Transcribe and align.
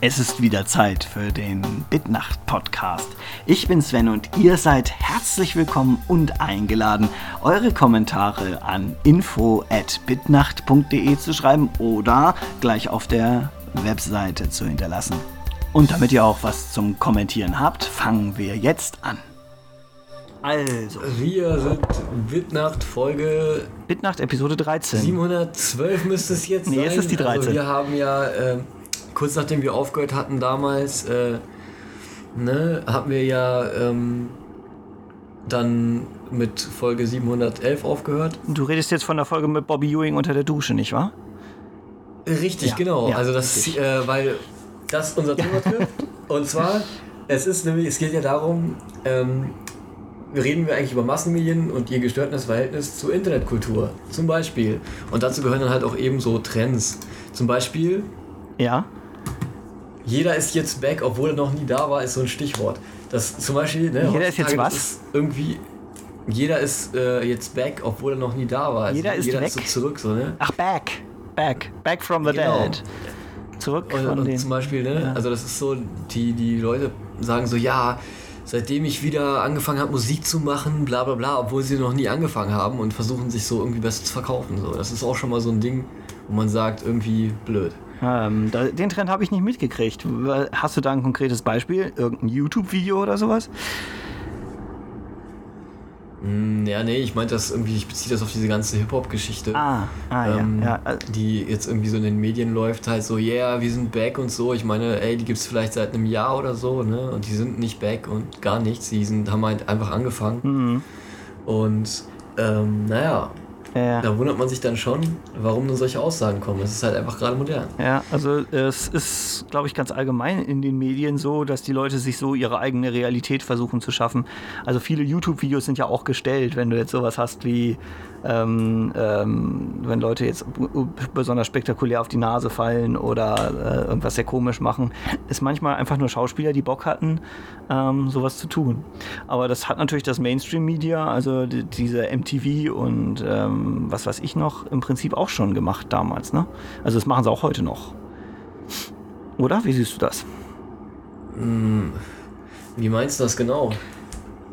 Es 0.00 0.20
ist 0.20 0.40
wieder 0.40 0.64
Zeit 0.64 1.02
für 1.02 1.32
den 1.32 1.60
Bitnacht 1.90 2.46
Podcast. 2.46 3.08
Ich 3.46 3.66
bin 3.66 3.82
Sven 3.82 4.08
und 4.08 4.30
ihr 4.36 4.56
seid 4.56 4.92
herzlich 4.92 5.56
willkommen 5.56 6.00
und 6.06 6.40
eingeladen, 6.40 7.08
eure 7.42 7.72
Kommentare 7.72 8.62
an 8.62 8.94
info@bitnacht.de 9.02 11.18
zu 11.18 11.32
schreiben 11.32 11.68
oder 11.80 12.36
gleich 12.60 12.88
auf 12.88 13.08
der 13.08 13.50
Webseite 13.74 14.48
zu 14.48 14.66
hinterlassen. 14.66 15.16
Und 15.72 15.90
damit 15.90 16.12
ihr 16.12 16.24
auch 16.24 16.38
was 16.42 16.72
zum 16.72 17.00
Kommentieren 17.00 17.58
habt, 17.58 17.82
fangen 17.82 18.38
wir 18.38 18.56
jetzt 18.56 18.98
an. 19.02 19.18
Also. 20.42 21.00
Wir 21.18 21.58
sind 21.58 21.80
Bitnacht 22.30 22.84
Folge. 22.84 23.66
Bitnacht 23.88 24.20
Episode 24.20 24.56
13. 24.56 25.00
712 25.00 26.04
müsste 26.04 26.34
es 26.34 26.46
jetzt 26.46 26.68
nee, 26.68 26.76
sein. 26.76 26.84
Nee, 26.84 26.90
es 26.90 26.98
ist 26.98 27.10
die 27.10 27.16
13. 27.16 27.40
Also 27.40 27.52
wir 27.52 27.66
haben 27.66 27.96
ja. 27.96 28.26
Äh, 28.26 28.58
kurz 29.18 29.34
nachdem 29.34 29.62
wir 29.62 29.74
aufgehört 29.74 30.14
hatten 30.14 30.38
damals, 30.38 31.04
äh, 31.06 31.38
ne, 32.36 32.84
haben 32.86 33.10
wir 33.10 33.24
ja 33.24 33.68
ähm, 33.72 34.28
dann 35.48 36.06
mit 36.30 36.60
Folge 36.60 37.04
711 37.04 37.84
aufgehört. 37.84 38.38
Du 38.46 38.62
redest 38.62 38.92
jetzt 38.92 39.02
von 39.02 39.16
der 39.16 39.26
Folge 39.26 39.48
mit 39.48 39.66
Bobby 39.66 39.90
Ewing 39.92 40.14
unter 40.14 40.34
der 40.34 40.44
Dusche, 40.44 40.72
nicht 40.72 40.92
wahr? 40.92 41.12
Richtig, 42.28 42.70
ja, 42.70 42.76
genau. 42.76 43.08
Ja, 43.08 43.16
also 43.16 43.32
das, 43.32 43.66
äh, 43.66 44.06
weil 44.06 44.36
das 44.88 45.14
unser 45.14 45.36
Thema 45.36 45.60
trifft. 45.62 45.88
Und 46.28 46.46
zwar, 46.46 46.82
es 47.26 47.48
ist 47.48 47.64
nämlich, 47.64 47.88
es 47.88 47.98
geht 47.98 48.12
ja 48.12 48.20
darum, 48.20 48.76
ähm, 49.04 49.50
reden 50.32 50.68
wir 50.68 50.76
eigentlich 50.76 50.92
über 50.92 51.02
Massenmedien 51.02 51.72
und 51.72 51.90
ihr 51.90 51.98
gestörtes 51.98 52.44
Verhältnis 52.44 52.98
zur 52.98 53.12
Internetkultur, 53.12 53.90
zum 54.10 54.28
Beispiel. 54.28 54.80
Und 55.10 55.24
dazu 55.24 55.42
gehören 55.42 55.60
dann 55.60 55.70
halt 55.70 55.82
auch 55.82 55.96
eben 55.96 56.20
so 56.20 56.38
Trends. 56.38 57.00
Zum 57.32 57.48
Beispiel. 57.48 58.04
Ja. 58.58 58.84
Jeder 60.08 60.36
ist 60.36 60.54
jetzt 60.54 60.80
back, 60.80 61.02
obwohl 61.02 61.30
er 61.30 61.36
noch 61.36 61.52
nie 61.52 61.66
da 61.66 61.90
war, 61.90 62.02
ist 62.02 62.14
so 62.14 62.20
ein 62.20 62.28
Stichwort. 62.28 62.80
Das 63.10 63.38
zum 63.38 63.54
Beispiel, 63.54 63.90
ne, 63.90 64.08
Jeder 64.12 64.28
ist 64.28 64.38
jetzt 64.38 64.56
was? 64.56 64.74
Ist 64.74 65.00
irgendwie. 65.12 65.58
Jeder 66.26 66.58
ist 66.60 66.94
äh, 66.94 67.22
jetzt 67.22 67.54
back, 67.54 67.80
obwohl 67.82 68.12
er 68.12 68.18
noch 68.18 68.34
nie 68.34 68.46
da 68.46 68.74
war. 68.74 68.86
Also 68.86 68.96
jeder 68.96 69.14
ist 69.14 69.26
jeder 69.26 69.40
weg. 69.40 69.48
Ist 69.48 69.68
so 69.68 69.80
zurück, 69.80 69.98
so, 69.98 70.12
ne? 70.14 70.34
Ach, 70.38 70.50
back. 70.52 70.90
Back. 71.34 71.70
Back 71.84 72.02
from 72.02 72.24
the 72.26 72.32
genau. 72.32 72.64
dead. 72.64 72.82
Zurück 73.58 73.92
und, 73.94 74.04
von 74.04 74.18
und 74.18 74.24
den, 74.26 74.38
zum 74.38 74.50
Beispiel, 74.50 74.82
ne? 74.82 75.02
Ja. 75.02 75.12
Also 75.14 75.30
das 75.30 75.42
ist 75.42 75.58
so, 75.58 75.76
die, 76.10 76.32
die 76.32 76.58
Leute 76.58 76.90
sagen 77.20 77.46
so, 77.46 77.56
ja, 77.56 77.98
seitdem 78.44 78.84
ich 78.84 79.02
wieder 79.02 79.42
angefangen 79.42 79.78
habe, 79.78 79.90
Musik 79.90 80.26
zu 80.26 80.40
machen, 80.40 80.84
bla 80.84 81.04
bla 81.04 81.14
bla, 81.14 81.38
obwohl 81.38 81.62
sie 81.62 81.76
noch 81.76 81.92
nie 81.92 82.08
angefangen 82.08 82.52
haben 82.52 82.78
und 82.78 82.92
versuchen 82.92 83.30
sich 83.30 83.46
so 83.46 83.60
irgendwie 83.60 83.80
besser 83.80 84.04
zu 84.04 84.12
verkaufen. 84.12 84.58
So. 84.58 84.72
Das 84.74 84.92
ist 84.92 85.02
auch 85.02 85.16
schon 85.16 85.30
mal 85.30 85.40
so 85.40 85.50
ein 85.50 85.60
Ding, 85.60 85.84
wo 86.28 86.34
man 86.34 86.48
sagt, 86.48 86.82
irgendwie 86.84 87.32
blöd. 87.44 87.72
Ähm, 88.00 88.50
da, 88.52 88.64
den 88.64 88.88
Trend 88.88 89.10
habe 89.10 89.24
ich 89.24 89.30
nicht 89.30 89.42
mitgekriegt. 89.42 90.04
Hast 90.52 90.76
du 90.76 90.80
da 90.80 90.92
ein 90.92 91.02
konkretes 91.02 91.42
Beispiel? 91.42 91.92
Irgendein 91.96 92.28
YouTube-Video 92.28 93.02
oder 93.02 93.18
sowas? 93.18 93.50
Hm, 96.22 96.66
ja, 96.66 96.82
nee, 96.82 96.96
ich 96.96 97.14
meinte 97.14 97.34
das 97.34 97.50
irgendwie, 97.50 97.76
ich 97.76 97.86
beziehe 97.86 98.12
das 98.12 98.22
auf 98.22 98.32
diese 98.32 98.48
ganze 98.48 98.76
Hip-Hop-Geschichte. 98.76 99.54
Ah, 99.54 99.88
ah 100.10 100.38
ähm, 100.38 100.60
ja, 100.62 100.80
ja. 100.84 100.96
Die 101.14 101.42
jetzt 101.42 101.68
irgendwie 101.68 101.88
so 101.88 101.96
in 101.96 102.02
den 102.02 102.18
Medien 102.18 102.54
läuft, 102.54 102.88
halt 102.88 103.04
so, 103.04 103.18
yeah, 103.18 103.60
wir 103.60 103.70
sind 103.70 103.92
back 103.92 104.18
und 104.18 104.30
so. 104.30 104.52
Ich 104.52 104.64
meine, 104.64 105.00
ey, 105.00 105.16
die 105.16 105.24
gibt 105.24 105.38
es 105.38 105.46
vielleicht 105.46 105.74
seit 105.74 105.94
einem 105.94 106.06
Jahr 106.06 106.36
oder 106.36 106.54
so, 106.54 106.82
ne? 106.82 107.10
Und 107.10 107.26
die 107.26 107.34
sind 107.34 107.58
nicht 107.58 107.78
back 107.78 108.08
und 108.08 108.42
gar 108.42 108.60
nichts. 108.60 108.90
Die 108.90 109.04
sind, 109.04 109.30
haben 109.30 109.44
halt 109.44 109.68
einfach 109.68 109.92
angefangen. 109.92 110.40
Mhm. 110.42 110.82
Und 111.46 112.02
ähm, 112.36 112.86
naja, 112.86 113.30
ja. 113.86 114.00
Da 114.02 114.16
wundert 114.16 114.38
man 114.38 114.48
sich 114.48 114.60
dann 114.60 114.76
schon, 114.76 115.00
warum 115.40 115.66
nur 115.66 115.76
solche 115.76 116.00
Aussagen 116.00 116.40
kommen. 116.40 116.60
Es 116.62 116.72
ist 116.72 116.82
halt 116.82 116.96
einfach 116.96 117.18
gerade 117.18 117.36
modern. 117.36 117.66
Ja, 117.78 118.02
also 118.10 118.44
es 118.50 118.88
ist, 118.88 119.46
glaube 119.50 119.66
ich, 119.66 119.74
ganz 119.74 119.90
allgemein 119.90 120.42
in 120.42 120.62
den 120.62 120.78
Medien 120.78 121.18
so, 121.18 121.44
dass 121.44 121.62
die 121.62 121.72
Leute 121.72 121.98
sich 121.98 122.18
so 122.18 122.34
ihre 122.34 122.58
eigene 122.58 122.92
Realität 122.92 123.42
versuchen 123.42 123.80
zu 123.80 123.90
schaffen. 123.90 124.26
Also 124.64 124.80
viele 124.80 125.02
YouTube-Videos 125.02 125.64
sind 125.64 125.78
ja 125.78 125.86
auch 125.86 126.04
gestellt, 126.04 126.56
wenn 126.56 126.70
du 126.70 126.76
jetzt 126.76 126.90
sowas 126.90 127.18
hast 127.18 127.44
wie 127.44 127.76
ähm, 128.24 128.92
ähm, 128.96 129.74
wenn 129.82 130.00
Leute 130.00 130.26
jetzt 130.26 130.44
besonders 131.14 131.46
spektakulär 131.46 132.00
auf 132.00 132.08
die 132.08 132.16
Nase 132.16 132.50
fallen 132.50 132.96
oder 132.96 133.84
äh, 133.84 133.88
irgendwas 133.88 134.16
sehr 134.16 134.24
komisch 134.24 134.60
machen, 134.60 134.92
ist 135.28 135.40
manchmal 135.40 135.76
einfach 135.76 135.96
nur 135.96 136.08
Schauspieler, 136.08 136.52
die 136.52 136.62
Bock 136.62 136.84
hatten, 136.86 137.20
ähm, 137.70 138.10
sowas 138.10 138.38
zu 138.38 138.48
tun. 138.48 138.84
Aber 139.26 139.48
das 139.48 139.68
hat 139.68 139.78
natürlich 139.78 140.02
das 140.02 140.18
Mainstream-Media, 140.18 141.06
also 141.06 141.46
die, 141.46 141.64
diese 141.64 142.08
MTV 142.10 142.72
und 142.74 143.24
ähm, 143.26 143.67
was 143.90 144.06
weiß 144.06 144.20
ich 144.20 144.36
noch, 144.36 144.66
im 144.66 144.80
Prinzip 144.80 145.14
auch 145.14 145.28
schon 145.28 145.54
gemacht 145.54 145.86
damals. 145.90 146.32
Ne? 146.32 146.46
Also 146.84 146.98
das 146.98 147.06
machen 147.06 147.24
sie 147.24 147.30
auch 147.30 147.42
heute 147.42 147.62
noch. 147.62 147.94
Oder? 149.38 149.64
Wie 149.64 149.72
siehst 149.72 149.94
du 149.94 149.98
das? 149.98 150.24
Hm, 151.34 151.92
wie 152.76 152.88
meinst 152.88 153.20
du 153.20 153.24
das 153.24 153.36
genau? 153.36 153.72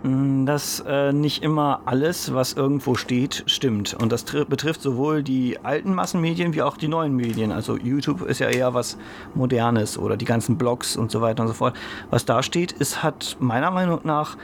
Mm, 0.05 0.45
dass 0.45 0.83
äh, 0.87 1.11
nicht 1.11 1.41
immer 1.41 1.81
alles, 1.85 2.33
was 2.33 2.53
irgendwo 2.53 2.93
steht, 2.93 3.43
stimmt. 3.47 3.95
Und 3.95 4.11
das 4.11 4.23
betrifft 4.23 4.81
sowohl 4.81 5.23
die 5.23 5.57
alten 5.63 5.95
Massenmedien 5.95 6.53
wie 6.53 6.61
auch 6.61 6.77
die 6.77 6.87
neuen 6.87 7.15
Medien. 7.15 7.51
Also 7.51 7.75
YouTube 7.75 8.21
ist 8.21 8.39
ja 8.39 8.49
eher 8.49 8.75
was 8.75 8.97
Modernes 9.33 9.97
oder 9.97 10.15
die 10.15 10.25
ganzen 10.25 10.57
Blogs 10.57 10.95
und 10.95 11.09
so 11.09 11.21
weiter 11.21 11.41
und 11.41 11.47
so 11.47 11.55
fort. 11.55 11.75
Was 12.11 12.25
da 12.25 12.43
steht, 12.43 12.71
ist, 12.71 13.01
hat 13.01 13.37
meiner 13.39 13.71
Meinung 13.71 14.01
nach 14.03 14.37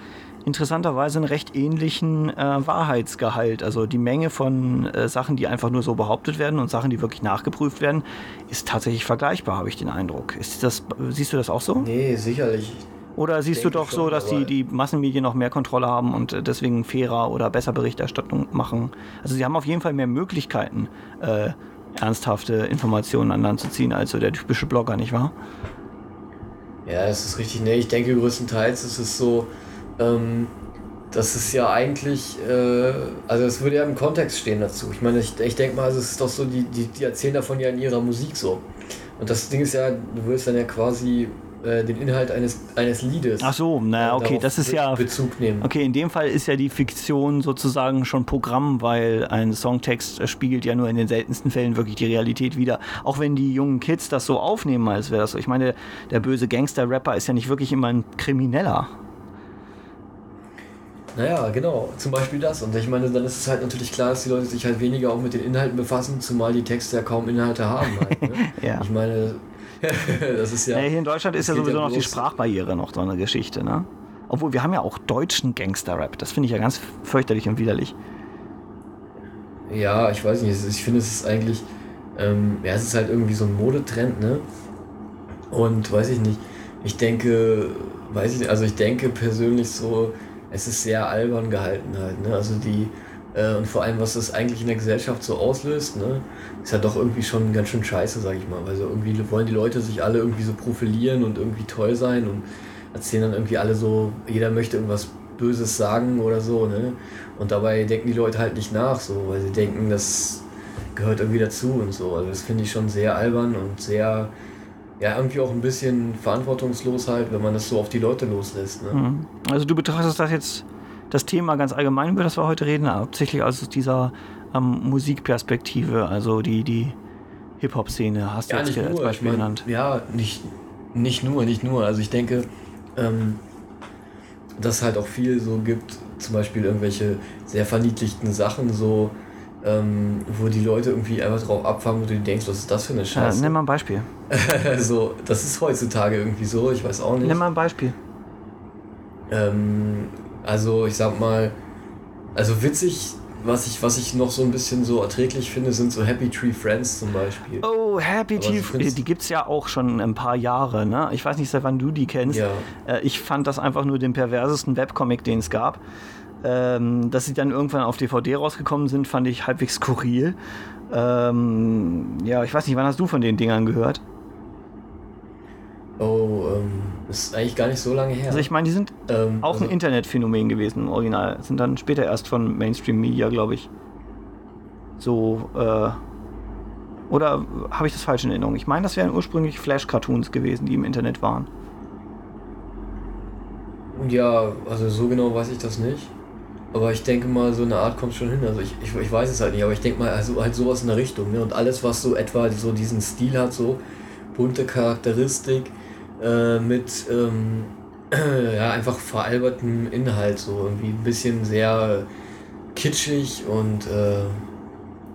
interessanterweise 0.46 1.20
einen 1.20 1.26
recht 1.26 1.56
ähnlichen 1.56 2.30
äh, 2.30 2.68
Wahrheitsgehalt. 2.68 3.64
Also 3.64 3.86
die 3.86 3.98
Menge 3.98 4.30
von 4.30 4.88
äh, 4.88 5.08
Sachen, 5.08 5.36
die 5.36 5.48
einfach 5.48 5.70
nur 5.70 5.84
so 5.84 5.96
behauptet 5.96 6.40
werden 6.40 6.60
und 6.60 6.70
Sachen, 6.70 6.90
die 6.90 7.02
wirklich 7.02 7.22
nachgeprüft 7.22 7.82
werden, 7.82 8.04
ist 8.50 8.68
tatsächlich 8.68 9.06
vergleichbar, 9.06 9.58
habe 9.58 9.70
ich 9.70 9.78
den 9.78 9.90
Eindruck. 9.90 10.36
Ist 10.36 10.64
das, 10.64 10.84
siehst 11.10 11.34
du 11.34 11.38
das 11.38 11.50
auch 11.50 11.62
so? 11.62 11.76
Nee, 11.76 12.16
sicherlich. 12.16 12.72
Oder 13.16 13.44
siehst 13.44 13.66
du 13.66 13.70
doch 13.70 13.92
so, 13.92 14.10
dass 14.10 14.28
die, 14.28 14.46
die 14.46 14.64
Massenmedien 14.64 15.22
noch 15.22 15.34
mehr 15.34 15.50
Kontrolle 15.50 15.88
haben 15.88 16.14
und 16.14 16.34
äh, 16.34 16.42
deswegen 16.42 16.84
fairer 16.84 17.30
oder 17.32 17.50
besser 17.50 17.74
Berichterstattung 17.74 18.48
machen? 18.52 18.92
Also 19.22 19.36
sie 19.36 19.44
haben 19.44 19.56
auf 19.56 19.66
jeden 19.66 19.82
Fall 19.82 19.94
mehr 19.94 20.08
Möglichkeiten, 20.08 20.88
äh, 21.22 21.50
ernsthafte 22.00 22.54
Informationen 22.54 23.32
an 23.32 23.42
Land 23.42 23.60
zu 23.60 23.70
ziehen, 23.70 23.92
als 23.92 24.12
so 24.12 24.20
der 24.20 24.32
typische 24.32 24.66
Blogger, 24.66 24.96
nicht 24.96 25.12
wahr? 25.12 25.34
Ja, 26.88 27.06
das 27.06 27.26
ist 27.26 27.38
richtig. 27.38 27.62
Nee, 27.62 27.76
ich 27.76 27.88
denke 27.90 28.16
größtenteils 28.16 28.84
ist 28.84 28.98
es 28.98 29.18
so, 29.18 29.48
ähm, 30.02 30.48
das 31.12 31.36
ist 31.36 31.54
ja 31.54 31.70
eigentlich, 31.70 32.38
äh, 32.48 32.94
also 33.28 33.44
es 33.44 33.62
würde 33.62 33.78
ja 33.78 33.84
im 33.84 33.96
Kontext 33.96 34.40
stehen 34.40 34.62
dazu. 34.62 34.88
Ich 34.92 35.02
meine, 35.02 35.20
ich, 35.20 35.40
ich 35.40 35.56
denke 35.56 35.76
mal, 35.76 35.84
also 35.84 36.00
es 36.00 36.12
ist 36.12 36.22
doch 36.22 36.30
so, 36.30 36.46
die, 36.46 36.64
die, 36.64 36.88
die 36.88 37.04
erzählen 37.04 37.34
davon 37.34 37.60
ja 37.60 37.70
in 37.70 37.80
ihrer 37.80 38.00
Musik 38.00 38.36
so. 38.36 38.62
Und 39.20 39.30
das 39.30 39.50
Ding 39.50 39.62
ist 39.62 39.74
ja, 39.74 39.92
du 39.92 40.26
willst 40.26 40.48
dann 40.48 40.56
ja 40.56 40.64
quasi 40.64 41.28
äh, 41.64 41.84
den 41.84 42.02
Inhalt 42.02 42.32
eines, 42.32 42.60
eines 42.76 43.02
Liedes. 43.02 43.42
Ach 43.44 43.54
so, 43.54 43.80
naja, 43.82 44.16
okay, 44.16 44.40
das 44.42 44.58
ist 44.58 44.72
ja. 44.72 44.96
Bezug 44.96 45.40
nehmen. 45.40 45.62
Okay, 45.64 45.84
in 45.84 45.94
dem 45.94 46.10
Fall 46.10 46.28
ist 46.28 46.48
ja 46.48 46.56
die 46.56 46.70
Fiktion 46.70 47.42
sozusagen 47.42 48.06
schon 48.06 48.26
Programm, 48.26 48.82
weil 48.82 49.28
ein 49.30 49.54
Songtext 49.54 50.28
spiegelt 50.28 50.66
ja 50.66 50.76
nur 50.76 50.90
in 50.90 50.96
den 50.96 51.08
seltensten 51.08 51.52
Fällen 51.52 51.76
wirklich 51.76 51.96
die 51.96 52.06
Realität 52.06 52.58
wider. 52.58 52.80
Auch 53.04 53.20
wenn 53.20 53.36
die 53.36 53.54
jungen 53.54 53.80
Kids 53.80 54.10
das 54.10 54.26
so 54.26 54.40
aufnehmen, 54.40 54.88
als 54.88 55.12
wäre 55.12 55.22
das 55.22 55.32
so. 55.32 55.38
Ich 55.38 55.48
meine, 55.48 55.76
der 56.10 56.20
böse 56.20 56.48
Gangster-Rapper 56.48 57.16
ist 57.16 57.28
ja 57.28 57.34
nicht 57.34 57.50
wirklich 57.50 57.72
immer 57.72 57.88
ein 57.88 58.06
Krimineller. 58.18 58.88
Naja, 61.18 61.50
genau, 61.50 61.90
zum 61.98 62.12
Beispiel 62.12 62.40
das. 62.40 62.62
Und 62.62 62.76
ich 62.76 62.88
meine, 62.88 63.10
dann 63.10 63.26
ist 63.26 63.42
es 63.42 63.48
halt 63.48 63.62
natürlich 63.62 63.92
klar, 63.92 64.10
dass 64.10 64.24
die 64.24 64.30
Leute 64.30 64.46
sich 64.46 64.66
halt 64.66 64.80
weniger 64.80 65.12
auch 65.12 65.22
mit 65.22 65.34
den 65.34 65.44
Inhalten 65.44 65.76
befassen, 65.76 66.22
zumal 66.22 66.54
die 66.54 66.64
Texte 66.64 66.98
ja 66.98 67.04
kaum 67.04 67.28
Inhalte 67.28 67.66
haben. 67.66 68.00
Halt, 68.00 68.22
ne? 68.22 68.30
ja. 68.62 68.80
Ich 68.82 68.90
meine, 68.90 69.36
das 70.38 70.54
ist 70.54 70.68
ja. 70.68 70.80
ja 70.80 70.88
hier 70.88 71.00
in 71.00 71.04
Deutschland 71.04 71.36
ist 71.36 71.48
ja 71.48 71.56
sowieso 71.56 71.78
ja 71.78 71.88
noch 71.88 71.92
die 71.92 72.02
Sprachbarriere 72.02 72.76
noch 72.76 72.94
so 72.94 73.02
eine 73.02 73.18
Geschichte, 73.18 73.64
ne? 73.64 73.86
Obwohl 74.30 74.54
wir 74.54 74.64
haben 74.64 74.72
ja 74.72 74.80
auch 74.80 74.98
deutschen 74.98 75.56
Gangster-Rap. 75.56 76.18
Das 76.18 76.32
finde 76.32 76.46
ich 76.46 76.54
ja 76.54 76.58
ganz 76.58 76.80
fürchterlich 77.04 77.50
und 77.50 77.60
widerlich. 77.60 77.94
Ja, 79.74 80.10
ich 80.10 80.24
weiß 80.24 80.44
nicht. 80.44 80.58
Ich 80.68 80.84
finde, 80.84 81.00
es 81.00 81.12
ist 81.12 81.26
eigentlich. 81.26 81.62
Ähm, 82.18 82.58
ja, 82.64 82.74
es 82.74 82.84
ist 82.84 82.96
halt 82.96 83.10
irgendwie 83.10 83.34
so 83.34 83.46
ein 83.46 83.56
Modetrend, 83.56 84.22
ne? 84.22 84.40
Und 85.50 85.92
weiß 85.92 86.10
ich 86.10 86.22
nicht. 86.22 86.40
Ich 86.84 86.96
denke, 86.96 87.68
weiß 88.14 88.34
ich 88.34 88.40
nicht, 88.40 88.50
also 88.50 88.64
ich 88.64 88.76
denke 88.76 89.10
persönlich 89.10 89.70
so, 89.70 90.14
es 90.52 90.68
ist 90.68 90.84
sehr 90.84 91.08
albern 91.08 91.50
gehalten 91.50 91.98
halt, 91.98 92.22
ne? 92.22 92.36
Also 92.36 92.56
die 92.56 92.88
äh, 93.34 93.56
und 93.56 93.68
vor 93.68 93.84
allem, 93.84 94.00
was 94.00 94.14
das 94.14 94.34
eigentlich 94.34 94.62
in 94.62 94.68
der 94.68 94.76
Gesellschaft 94.76 95.24
so 95.24 95.38
auslöst, 95.38 95.98
ne, 95.98 96.22
ist 96.64 96.72
ja 96.72 96.78
doch 96.78 96.96
irgendwie 96.96 97.24
schon 97.24 97.54
ganz 97.54 97.70
schön 97.70 97.84
scheiße, 97.84 98.20
sag 98.20 98.36
ich 98.36 98.48
mal. 98.48 98.60
Weil 98.66 98.76
so 98.76 98.84
irgendwie 98.84 99.18
wollen 99.30 99.46
die 99.46 99.54
Leute 99.54 99.82
sich 99.82 100.04
alle 100.04 100.20
irgendwie 100.20 100.44
so 100.44 100.54
profilieren 100.54 101.24
und 101.24 101.38
irgendwie 101.38 101.64
toll 101.64 101.96
sein 101.96 102.28
und 102.28 102.44
erzählen 102.94 103.24
dann 103.24 103.34
irgendwie 103.34 103.58
alle 103.58 103.76
so, 103.76 104.12
jeder 104.28 104.52
möchte 104.52 104.78
irgendwas 104.78 105.08
Böses 105.38 105.78
sagen 105.78 106.20
oder 106.20 106.42
so, 106.42 106.68
ne? 106.68 106.94
Und 107.40 107.52
dabei 107.52 107.84
denken 107.86 108.08
die 108.08 108.14
Leute 108.14 108.38
halt 108.38 108.56
nicht 108.56 108.74
nach, 108.74 109.00
so, 109.00 109.26
weil 109.30 109.42
sie 109.42 109.52
denken, 109.52 109.90
das 109.90 110.44
gehört 110.96 111.22
irgendwie 111.22 111.40
dazu 111.40 111.72
und 111.82 111.94
so. 111.94 112.16
Also 112.16 112.30
das 112.30 112.42
finde 112.42 112.64
ich 112.64 112.72
schon 112.72 112.90
sehr 112.90 113.16
albern 113.16 113.56
und 113.56 113.82
sehr, 113.82 114.30
ja, 115.02 115.18
irgendwie 115.18 115.40
auch 115.40 115.50
ein 115.50 115.62
bisschen 115.62 116.14
verantwortungslos 116.14 117.08
halt, 117.08 117.34
wenn 117.34 117.42
man 117.42 117.54
das 117.54 117.68
so 117.68 117.80
auf 117.80 117.90
die 117.90 118.00
Leute 118.00 118.26
loslässt. 118.26 118.84
Ne? 118.84 118.94
Mhm. 118.94 119.26
Also 119.50 119.66
du 119.66 119.74
betrachtest 119.74 120.20
das 120.20 120.32
jetzt 120.32 120.66
das 121.10 121.26
Thema 121.26 121.56
ganz 121.56 121.74
allgemein, 121.74 122.12
über 122.12 122.24
das 122.24 122.38
wir 122.38 122.46
heute 122.46 122.66
reden, 122.66 122.90
hauptsächlich 122.94 123.42
aus 123.42 123.68
dieser 123.68 124.14
ähm, 124.54 124.82
Musikperspektive, 124.84 126.08
also 126.08 126.42
die, 126.42 126.64
die 126.64 126.94
Hip-Hop-Szene 127.60 128.34
hast 128.34 128.52
du 128.52 128.56
ja, 128.56 128.64
jetzt 128.64 128.78
als 128.78 129.02
Beispiel 129.02 129.10
ich 129.10 129.22
mein, 129.22 129.32
genannt. 129.34 129.64
Ja, 129.68 130.02
nicht, 130.14 130.42
Nicht 130.94 131.24
nur, 131.24 131.46
nicht 131.46 131.64
nur. 131.64 131.86
Also 131.86 132.00
ich 132.00 132.10
denke, 132.10 132.44
ähm, 132.96 133.40
dass 134.60 134.78
es 134.78 134.82
halt 134.84 134.98
auch 134.98 135.08
viel 135.08 135.40
so 135.40 135.58
gibt, 135.58 135.98
zum 136.20 136.34
Beispiel 136.34 136.66
irgendwelche 136.66 137.18
sehr 137.46 137.66
verniedlichten 137.66 138.34
Sachen, 138.34 138.72
so 138.72 139.10
ähm, 139.64 140.26
wo 140.40 140.48
die 140.48 140.64
Leute 140.64 140.92
irgendwie 140.92 141.22
einfach 141.22 141.46
drauf 141.46 141.66
abfangen, 141.66 142.02
wo 142.02 142.06
du 142.06 142.20
denkst, 142.20 142.48
was 142.48 142.60
ist 142.60 142.72
das 142.72 142.88
für 142.88 142.94
eine 142.94 143.06
Scheiße. 143.06 143.38
Ja, 143.38 143.44
nimm 143.44 143.54
mal 143.54 143.60
ein 143.60 143.66
Beispiel. 143.66 144.02
so, 144.80 145.14
das 145.26 145.44
ist 145.44 145.62
heutzutage 145.62 146.18
irgendwie 146.18 146.46
so, 146.46 146.72
ich 146.72 146.84
weiß 146.84 147.02
auch 147.02 147.18
nicht. 147.18 147.28
Nimm 147.28 147.38
mal 147.38 147.48
ein 147.48 147.54
Beispiel. 147.54 147.94
Ähm, 149.32 150.10
also 150.44 150.86
ich 150.88 150.96
sag 150.96 151.20
mal, 151.20 151.52
also 152.34 152.62
witzig, 152.64 153.14
was 153.44 153.68
ich, 153.68 153.82
was 153.82 153.98
ich 153.98 154.14
noch 154.14 154.30
so 154.30 154.44
ein 154.44 154.52
bisschen 154.52 154.86
so 154.86 155.02
erträglich 155.02 155.52
finde, 155.52 155.72
sind 155.72 155.92
so 155.92 156.04
Happy 156.04 156.30
Tree 156.30 156.54
Friends 156.54 157.00
zum 157.00 157.14
Beispiel. 157.14 157.62
Oh, 157.64 158.00
Happy 158.00 158.40
Tree 158.40 158.62
Friends, 158.62 158.96
die 158.96 159.04
gibt 159.04 159.22
es 159.22 159.30
ja 159.30 159.46
auch 159.48 159.68
schon 159.68 160.00
ein 160.00 160.14
paar 160.14 160.36
Jahre, 160.36 160.86
ne? 160.86 161.10
Ich 161.12 161.26
weiß 161.26 161.38
nicht, 161.38 161.50
seit 161.50 161.64
wann 161.64 161.80
du 161.80 161.92
die 161.92 162.06
kennst. 162.06 162.40
Ja. 162.40 162.50
Äh, 162.88 163.02
ich 163.02 163.20
fand 163.20 163.48
das 163.48 163.58
einfach 163.58 163.86
nur 163.86 164.00
den 164.00 164.14
perversesten 164.14 164.78
Webcomic, 164.78 165.24
den 165.24 165.40
es 165.40 165.50
gab. 165.50 165.80
Ähm, 166.44 167.12
dass 167.12 167.26
sie 167.26 167.34
dann 167.34 167.52
irgendwann 167.52 167.82
auf 167.84 167.98
DVD 167.98 168.36
rausgekommen 168.36 168.88
sind, 168.88 169.08
fand 169.08 169.28
ich 169.28 169.46
halbwegs 169.46 169.76
skurril. 169.76 170.36
Ähm, 170.92 172.18
ja, 172.24 172.44
ich 172.44 172.54
weiß 172.54 172.68
nicht, 172.68 172.76
wann 172.76 172.86
hast 172.86 173.00
du 173.00 173.08
von 173.08 173.22
den 173.22 173.38
Dingern 173.38 173.66
gehört? 173.66 174.02
Oh, 176.00 176.46
ähm, 176.56 176.82
ist 177.10 177.36
eigentlich 177.36 177.56
gar 177.56 177.68
nicht 177.68 177.80
so 177.80 177.94
lange 177.94 178.14
her. 178.14 178.28
Also 178.28 178.40
ich 178.40 178.50
meine, 178.50 178.66
die 178.66 178.72
sind 178.72 178.92
ähm, 179.08 179.40
auch 179.42 179.54
also 179.54 179.66
ein 179.66 179.72
Internetphänomen 179.72 180.50
gewesen 180.50 180.84
im 180.84 180.90
Original. 180.90 181.38
Sind 181.42 181.60
dann 181.60 181.78
später 181.78 182.04
erst 182.06 182.28
von 182.28 182.58
Mainstream 182.58 183.00
Media, 183.00 183.30
glaube 183.30 183.54
ich. 183.54 183.70
So, 184.98 185.50
äh, 185.54 185.90
oder 187.12 187.46
habe 187.70 187.88
ich 187.88 187.94
das 187.94 188.04
falsch 188.04 188.24
in 188.24 188.32
Erinnerung? 188.32 188.56
Ich 188.56 188.68
meine, 188.68 188.84
das 188.84 188.98
wären 188.98 189.12
ursprünglich 189.14 189.60
Flash-Cartoons 189.60 190.32
gewesen, 190.32 190.66
die 190.66 190.74
im 190.74 190.86
Internet 190.86 191.22
waren. 191.22 191.48
Ja, 194.10 194.52
also 194.70 194.90
so 194.90 195.08
genau 195.08 195.36
weiß 195.36 195.52
ich 195.52 195.58
das 195.60 195.78
nicht. 195.78 196.08
Aber 196.74 196.92
ich 196.94 197.04
denke 197.04 197.28
mal, 197.28 197.54
so 197.54 197.64
eine 197.64 197.76
Art 197.76 197.98
kommt 197.98 198.14
schon 198.14 198.30
hin. 198.30 198.40
Also 198.48 198.62
ich, 198.62 198.74
ich, 198.82 198.96
ich 198.96 199.12
weiß 199.12 199.30
es 199.30 199.42
halt 199.42 199.54
nicht, 199.54 199.64
aber 199.64 199.74
ich 199.74 199.82
denke 199.82 200.00
mal, 200.00 200.10
also 200.10 200.42
halt 200.42 200.56
sowas 200.56 200.82
in 200.82 200.88
der 200.88 200.98
Richtung. 200.98 201.32
Ne? 201.32 201.42
Und 201.42 201.54
alles, 201.54 201.84
was 201.84 202.02
so 202.02 202.16
etwa 202.16 202.50
so 202.50 202.72
diesen 202.72 203.02
Stil 203.02 203.38
hat, 203.38 203.54
so 203.54 203.78
bunte 204.36 204.66
Charakteristik 204.66 205.64
äh, 206.24 206.60
mit 206.60 206.92
ähm, 207.12 207.66
ja, 208.56 208.72
einfach 208.72 208.98
veralbertem 208.98 209.92
Inhalt, 209.92 210.40
so 210.40 210.66
irgendwie 210.66 210.90
ein 210.90 211.04
bisschen 211.04 211.44
sehr 211.44 212.06
kitschig 212.76 213.44
und 213.48 213.88
äh, 213.88 214.24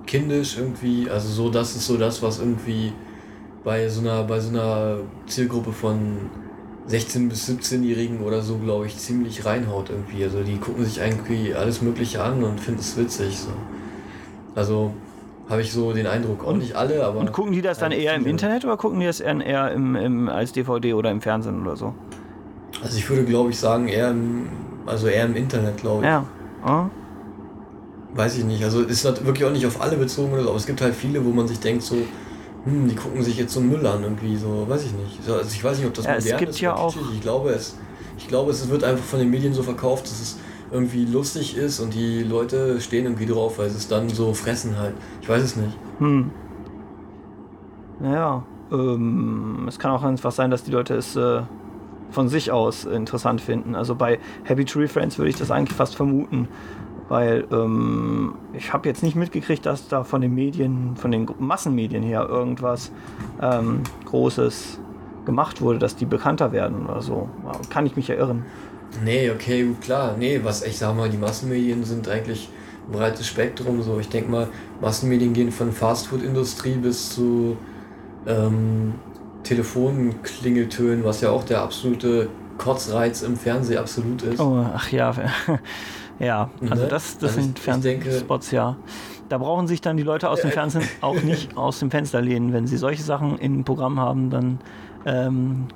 kindisch 0.07 0.59
irgendwie. 0.59 1.09
Also 1.09 1.29
so, 1.29 1.51
das 1.51 1.75
ist 1.75 1.87
so 1.87 1.97
das, 1.97 2.23
was 2.23 2.39
irgendwie 2.39 2.93
bei 3.65 3.89
so 3.89 4.01
einer, 4.01 4.25
bei 4.25 4.41
so 4.41 4.51
einer 4.51 4.99
Zielgruppe 5.27 5.73
von 5.73 6.31
16- 6.89 7.29
bis 7.29 7.49
17-Jährigen 7.49 8.21
oder 8.21 8.43
so, 8.43 8.59
glaube 8.59 8.87
ich, 8.87 8.97
ziemlich 8.97 9.45
reinhaut 9.45 9.91
irgendwie. 9.91 10.23
Also 10.23 10.43
die 10.43 10.57
gucken 10.57 10.85
sich 10.85 11.01
eigentlich 11.01 11.57
alles 11.57 11.83
Mögliche 11.83 12.23
an 12.23 12.45
und 12.45 12.61
finden 12.61 12.81
es 12.81 12.97
witzig. 12.97 13.39
So. 13.39 13.51
Also 14.55 14.93
habe 15.49 15.63
ich 15.63 15.73
so 15.73 15.93
den 15.93 16.07
Eindruck. 16.07 16.45
Auch 16.45 16.49
und, 16.49 16.59
nicht 16.59 16.75
alle, 16.75 17.05
aber. 17.05 17.21
Und 17.21 17.33
gucken 17.33 17.53
die 17.53 17.63
das 17.63 17.79
dann 17.79 17.93
eher 17.93 18.15
im 18.15 18.27
Internet 18.27 18.65
oder 18.65 18.77
gucken 18.77 19.01
die 19.01 19.07
das 19.07 19.21
eher 19.21 19.73
im, 19.73 19.97
im, 19.97 20.29
als 20.29 20.53
DVD 20.53 20.95
oder 20.95 21.11
im 21.11 21.21
Fernsehen 21.21 21.63
oder 21.63 21.77
so? 21.77 21.95
Also 22.83 22.99
ich 22.99 23.09
würde, 23.09 23.25
glaube 23.25 23.51
ich, 23.51 23.59
sagen, 23.59 23.89
eher 23.89 24.11
im, 24.11 24.49
also 24.87 25.09
eher 25.09 25.25
im 25.25 25.37
Internet, 25.37 25.79
glaube 25.79 26.03
ich. 26.03 26.09
Ja. 26.09 26.25
Oh. 26.67 26.87
Weiß 28.15 28.39
ich 28.39 28.45
nicht. 28.45 28.63
Also 28.65 28.83
ist 28.83 29.05
wirklich 29.05 29.45
auch 29.45 29.53
nicht 29.53 29.67
auf 29.67 29.81
alle 29.81 29.97
bezogen, 29.97 30.33
aber 30.35 30.55
es 30.57 30.67
gibt 30.67 30.81
halt 30.81 30.95
viele, 30.95 31.25
wo 31.25 31.31
man 31.31 31.49
sich 31.49 31.61
denkt, 31.61 31.83
so, 31.83 31.97
hm, 32.67 32.89
die 32.89 32.97
gucken 32.97 33.23
sich 33.23 33.39
jetzt 33.39 33.53
so 33.53 33.61
Müll 33.61 33.87
an, 33.87 34.03
irgendwie 34.03 34.37
so, 34.37 34.67
weiß 34.69 34.85
ich 34.85 34.93
nicht. 34.93 35.21
Also 35.27 35.49
ich 35.49 35.63
weiß 35.63 35.79
nicht, 35.79 35.87
ob 35.87 35.95
das 35.95 36.05
ja, 36.05 36.15
modern 36.15 36.33
es 36.33 36.39
gibt 36.39 36.51
ist. 36.51 36.61
Ja 36.61 36.75
auch 36.75 36.95
ich 37.15 37.21
glaube, 37.21 37.51
es, 37.51 37.77
ich 38.19 38.27
glaube, 38.27 38.51
es 38.51 38.69
wird 38.69 38.83
einfach 38.83 39.05
von 39.05 39.21
den 39.21 39.31
Medien 39.31 39.55
so 39.55 39.63
verkauft, 39.63 40.05
dass 40.05 40.21
es 40.21 40.39
irgendwie 40.73 41.05
lustig 41.05 41.57
ist 41.57 41.79
und 41.79 41.95
die 41.95 42.25
Leute 42.25 42.81
stehen 42.81 43.05
irgendwie 43.05 43.27
drauf, 43.27 43.59
weil 43.59 43.71
sie 43.71 43.77
es 43.77 43.87
dann 43.87 44.09
so 44.09 44.35
fressen 44.35 44.77
halt. 44.79 44.95
Ich 45.23 45.29
weiß 45.29 45.43
es 45.43 45.57
nicht. 45.57 45.79
Hm. 45.99 46.31
Naja, 48.01 48.43
ähm, 48.73 49.67
es 49.69 49.79
kann 49.79 49.93
auch 49.93 50.03
einfach 50.03 50.33
sein, 50.33 50.51
dass 50.51 50.65
die 50.65 50.73
Leute 50.73 50.95
es 50.97 51.15
äh, 51.15 51.43
von 52.11 52.29
sich 52.29 52.51
aus 52.51 52.85
interessant 52.85 53.41
finden. 53.41 53.77
Also 53.77 53.95
bei 53.95 54.19
Happy 54.43 54.65
Tree 54.65 54.89
Friends 54.89 55.19
würde 55.19 55.31
ich 55.31 55.37
das 55.37 55.53
eigentlich 55.53 55.77
fast 55.77 55.95
vermuten, 55.95 56.49
weil 57.09 57.45
ähm, 57.53 58.35
ich 58.53 58.73
habe 58.73 58.89
jetzt 58.89 59.03
nicht 59.03 59.17
mitgekriegt, 59.17 59.65
dass 59.67 59.89
da 59.89 60.05
von 60.05 60.21
den 60.21 60.35
Medien, 60.35 60.97
von 60.97 61.11
den 61.11 61.29
Massenmedien 61.39 62.03
her 62.03 62.27
irgendwas 62.29 62.91
ähm, 63.41 63.83
Großes 64.07 64.81
gemacht 65.25 65.61
wurde, 65.61 65.79
dass 65.79 65.97
die 65.97 66.07
bekannter 66.07 66.53
werden 66.53 66.87
oder 66.87 67.03
so. 67.03 67.29
Kann 67.71 67.87
ich 67.87 67.97
mich 67.97 68.11
erinnern? 68.11 68.45
Nee, 69.05 69.31
okay, 69.31 69.69
klar. 69.81 70.15
Nee, 70.19 70.41
was 70.43 70.63
ich 70.63 70.79
sag 70.79 70.97
mal, 70.97 71.09
die 71.09 71.19
Massenmedien 71.19 71.85
sind 71.85 72.09
eigentlich 72.09 72.49
ein 72.89 72.93
breites 72.93 73.27
Spektrum. 73.27 73.83
So, 73.83 73.99
ich 73.99 74.09
denke 74.09 74.31
mal, 74.31 74.49
Massenmedien 74.81 75.33
gehen 75.33 75.53
von 75.53 75.73
Fastfood-Industrie 75.73 76.77
bis 76.77 77.15
zu 77.15 77.57
ähm, 78.27 78.95
Telefonklingeltönen, 79.43 81.05
was 81.05 81.21
ja 81.21 81.31
auch 81.31 81.45
der 81.45 81.61
absolute 81.63 82.29
Kotzreiz 82.59 83.23
im 83.23 83.37
Fernsehen 83.37 83.79
absolut 83.79 84.23
ist. 84.23 84.41
Oh, 84.41 84.65
ach 84.75 84.91
ja. 84.91 85.15
Ja, 86.19 86.51
also 86.71 86.85
ne? 86.85 86.89
das, 86.89 87.19
das 87.19 87.31
also 87.31 87.43
sind 87.43 87.59
Fernsehspots, 87.59 88.51
ja. 88.51 88.77
Da 89.29 89.39
brauchen 89.39 89.67
sich 89.67 89.81
dann 89.81 89.97
die 89.97 90.03
Leute 90.03 90.31
aus 90.31 90.41
dem 90.41 90.51
Fernsehen 90.51 90.89
auch 91.01 91.21
nicht 91.21 91.57
aus 91.57 91.79
dem 91.81 91.91
Fenster 91.91 92.23
lehnen. 92.23 92.53
Wenn 92.53 92.67
sie 92.67 92.77
solche 92.77 93.03
Sachen 93.03 93.39
im 93.39 93.65
Programm 93.65 94.01
haben, 94.01 94.31
dann. 94.31 94.59
Ähm, 95.05 95.67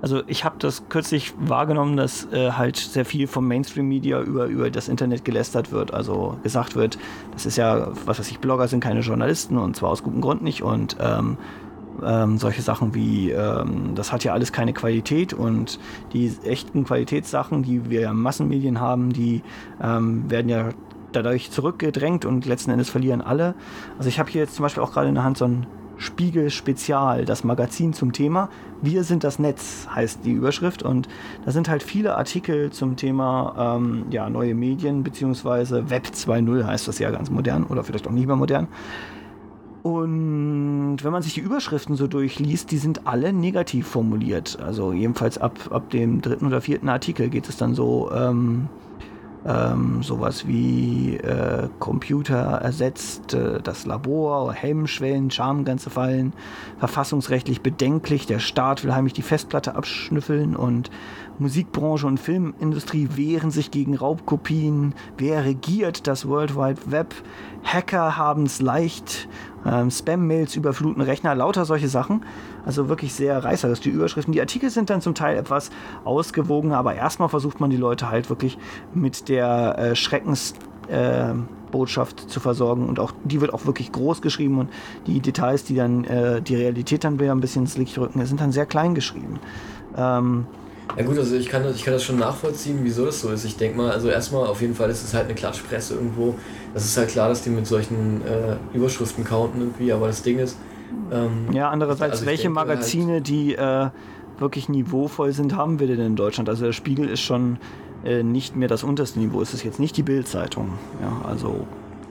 also 0.00 0.22
ich 0.28 0.44
habe 0.44 0.56
das 0.60 0.88
kürzlich 0.88 1.34
wahrgenommen, 1.40 1.96
dass 1.96 2.26
äh, 2.32 2.52
halt 2.52 2.76
sehr 2.76 3.04
viel 3.04 3.26
vom 3.26 3.48
Mainstream-Media 3.48 4.20
über, 4.20 4.44
über 4.44 4.70
das 4.70 4.88
Internet 4.88 5.24
gelästert 5.24 5.72
wird. 5.72 5.92
Also 5.92 6.38
gesagt 6.44 6.76
wird, 6.76 6.98
das 7.32 7.46
ist 7.46 7.56
ja, 7.56 7.88
was 8.04 8.20
weiß 8.20 8.30
ich, 8.30 8.38
Blogger 8.38 8.68
sind 8.68 8.78
keine 8.78 9.00
Journalisten 9.00 9.58
und 9.58 9.74
zwar 9.74 9.90
aus 9.90 10.04
gutem 10.04 10.20
Grund 10.20 10.42
nicht. 10.42 10.62
Und 10.62 10.96
ähm, 11.00 11.36
ähm, 12.04 12.38
solche 12.38 12.62
Sachen 12.62 12.94
wie, 12.94 13.30
ähm, 13.30 13.94
das 13.94 14.12
hat 14.12 14.24
ja 14.24 14.32
alles 14.32 14.52
keine 14.52 14.72
Qualität 14.72 15.32
und 15.32 15.78
die 16.12 16.32
echten 16.44 16.84
Qualitätssachen, 16.84 17.62
die 17.62 17.90
wir 17.90 18.02
ja 18.02 18.10
in 18.10 18.16
Massenmedien 18.16 18.80
haben, 18.80 19.12
die 19.12 19.42
ähm, 19.82 20.30
werden 20.30 20.48
ja 20.48 20.70
dadurch 21.12 21.50
zurückgedrängt 21.50 22.24
und 22.24 22.46
letzten 22.46 22.70
Endes 22.70 22.90
verlieren 22.90 23.20
alle. 23.20 23.54
Also 23.96 24.08
ich 24.08 24.18
habe 24.18 24.30
hier 24.30 24.42
jetzt 24.42 24.54
zum 24.54 24.62
Beispiel 24.62 24.82
auch 24.82 24.92
gerade 24.92 25.08
in 25.08 25.14
der 25.14 25.24
Hand 25.24 25.38
so 25.38 25.46
ein 25.46 25.66
Spiegel 25.98 26.50
Spezial, 26.50 27.24
das 27.24 27.42
Magazin 27.42 27.92
zum 27.92 28.12
Thema. 28.12 28.48
Wir 28.80 29.02
sind 29.02 29.24
das 29.24 29.40
Netz, 29.40 29.88
heißt 29.92 30.20
die 30.24 30.30
Überschrift. 30.30 30.84
Und 30.84 31.08
da 31.44 31.50
sind 31.50 31.68
halt 31.68 31.82
viele 31.82 32.16
Artikel 32.16 32.70
zum 32.70 32.96
Thema 32.96 33.76
ähm, 33.76 34.04
ja, 34.10 34.30
neue 34.30 34.54
Medien, 34.54 35.02
beziehungsweise 35.02 35.90
Web 35.90 36.06
2.0 36.14 36.64
heißt 36.64 36.86
das 36.86 37.00
ja 37.00 37.10
ganz 37.10 37.30
modern 37.30 37.64
oder 37.64 37.82
vielleicht 37.82 38.06
auch 38.06 38.12
nicht 38.12 38.26
mehr 38.26 38.36
modern. 38.36 38.68
Und 39.82 40.98
wenn 41.02 41.12
man 41.12 41.22
sich 41.22 41.34
die 41.34 41.40
Überschriften 41.40 41.96
so 41.96 42.06
durchliest, 42.06 42.70
die 42.70 42.78
sind 42.78 43.06
alle 43.06 43.32
negativ 43.32 43.86
formuliert. 43.86 44.58
Also 44.60 44.92
jedenfalls 44.92 45.38
ab, 45.38 45.58
ab 45.70 45.90
dem 45.90 46.20
dritten 46.20 46.46
oder 46.46 46.60
vierten 46.60 46.88
Artikel 46.88 47.28
geht 47.28 47.48
es 47.48 47.56
dann 47.56 47.74
so, 47.74 48.10
ähm, 48.12 48.68
ähm, 49.46 50.02
sowas 50.02 50.46
wie 50.46 51.16
äh, 51.16 51.68
Computer 51.78 52.36
ersetzt 52.36 53.34
äh, 53.34 53.60
das 53.62 53.86
Labor, 53.86 54.52
Hemmschwellen, 54.52 55.30
Schamgrenze 55.30 55.90
fallen, 55.90 56.32
verfassungsrechtlich 56.78 57.60
bedenklich, 57.60 58.26
der 58.26 58.40
Staat 58.40 58.84
will 58.84 58.94
heimlich 58.94 59.12
die 59.12 59.22
Festplatte 59.22 59.76
abschnüffeln 59.76 60.56
und 60.56 60.90
Musikbranche 61.38 62.06
und 62.06 62.18
Filmindustrie 62.18 63.08
wehren 63.14 63.50
sich 63.50 63.70
gegen 63.70 63.96
Raubkopien, 63.96 64.94
wer 65.16 65.44
regiert 65.44 66.06
das 66.06 66.26
World 66.26 66.56
Wide 66.56 66.80
Web, 66.86 67.14
Hacker 67.62 68.16
haben 68.16 68.44
es 68.44 68.60
leicht, 68.60 69.28
ähm, 69.66 69.90
Spam-Mails 69.90 70.54
überfluten 70.56 71.02
Rechner, 71.02 71.34
lauter 71.34 71.64
solche 71.64 71.88
Sachen. 71.88 72.24
Also 72.64 72.88
wirklich 72.88 73.12
sehr 73.14 73.44
reißerisch, 73.44 73.80
die 73.80 73.90
Überschriften. 73.90 74.32
Die 74.32 74.40
Artikel 74.40 74.70
sind 74.70 74.90
dann 74.90 75.00
zum 75.00 75.14
Teil 75.14 75.36
etwas 75.36 75.70
ausgewogen, 76.04 76.72
aber 76.72 76.94
erstmal 76.94 77.28
versucht 77.28 77.60
man 77.60 77.70
die 77.70 77.76
Leute 77.76 78.10
halt 78.10 78.30
wirklich 78.30 78.58
mit 78.94 79.28
der 79.28 79.78
äh, 79.78 79.94
Schreckensbotschaft 79.96 82.24
äh, 82.24 82.26
zu 82.26 82.40
versorgen 82.40 82.88
und 82.88 82.98
auch 83.00 83.12
die 83.24 83.40
wird 83.40 83.54
auch 83.54 83.66
wirklich 83.66 83.92
groß 83.92 84.22
geschrieben 84.22 84.58
und 84.58 84.70
die 85.06 85.20
Details, 85.20 85.64
die 85.64 85.74
dann 85.74 86.04
äh, 86.04 86.40
die 86.42 86.56
Realität 86.56 87.04
dann 87.04 87.20
wieder 87.20 87.32
ein 87.32 87.40
bisschen 87.40 87.62
ins 87.62 87.76
Licht 87.76 87.98
rücken, 87.98 88.24
sind 88.24 88.40
dann 88.40 88.52
sehr 88.52 88.66
klein 88.66 88.94
geschrieben. 88.94 89.40
Ähm, 89.96 90.46
ja 90.96 91.04
gut, 91.04 91.18
also 91.18 91.36
ich 91.36 91.48
kann, 91.48 91.62
das, 91.62 91.76
ich 91.76 91.84
kann 91.84 91.94
das 91.94 92.02
schon 92.02 92.18
nachvollziehen, 92.18 92.80
wieso 92.82 93.04
das 93.06 93.20
so 93.20 93.30
ist. 93.30 93.44
Ich 93.44 93.56
denke 93.56 93.76
mal, 93.76 93.90
also 93.90 94.08
erstmal 94.08 94.46
auf 94.46 94.60
jeden 94.60 94.74
Fall 94.74 94.90
ist 94.90 95.04
es 95.04 95.14
halt 95.14 95.26
eine 95.26 95.34
Klatschpresse 95.34 95.94
irgendwo. 95.94 96.34
Das 96.74 96.84
ist 96.84 96.96
halt 96.96 97.08
klar, 97.08 97.28
dass 97.28 97.42
die 97.42 97.50
mit 97.50 97.66
solchen 97.66 98.22
äh, 98.22 98.56
Überschriften 98.76 99.24
counten 99.24 99.60
irgendwie, 99.60 99.92
aber 99.92 100.06
das 100.08 100.22
Ding 100.22 100.38
ist... 100.38 100.56
Ähm, 101.12 101.52
ja, 101.52 101.70
andererseits, 101.70 102.12
also 102.12 102.26
welche 102.26 102.44
denke, 102.44 102.58
halt 102.58 102.68
Magazine, 102.68 103.12
halt, 103.14 103.28
die 103.28 103.54
äh, 103.54 103.90
wirklich 104.38 104.68
niveauvoll 104.68 105.32
sind, 105.32 105.54
haben 105.54 105.78
wir 105.80 105.86
denn 105.86 106.00
in 106.00 106.16
Deutschland? 106.16 106.48
Also 106.48 106.64
der 106.64 106.72
Spiegel 106.72 107.08
ist 107.08 107.20
schon 107.20 107.58
äh, 108.04 108.22
nicht 108.22 108.56
mehr 108.56 108.68
das 108.68 108.84
unterste 108.84 109.18
Niveau. 109.18 109.40
Es 109.42 109.54
ist 109.54 109.64
jetzt 109.64 109.78
nicht 109.78 109.96
die 109.96 110.02
Bild-Zeitung. 110.02 110.72
Ja, 111.02 111.28
also 111.28 111.66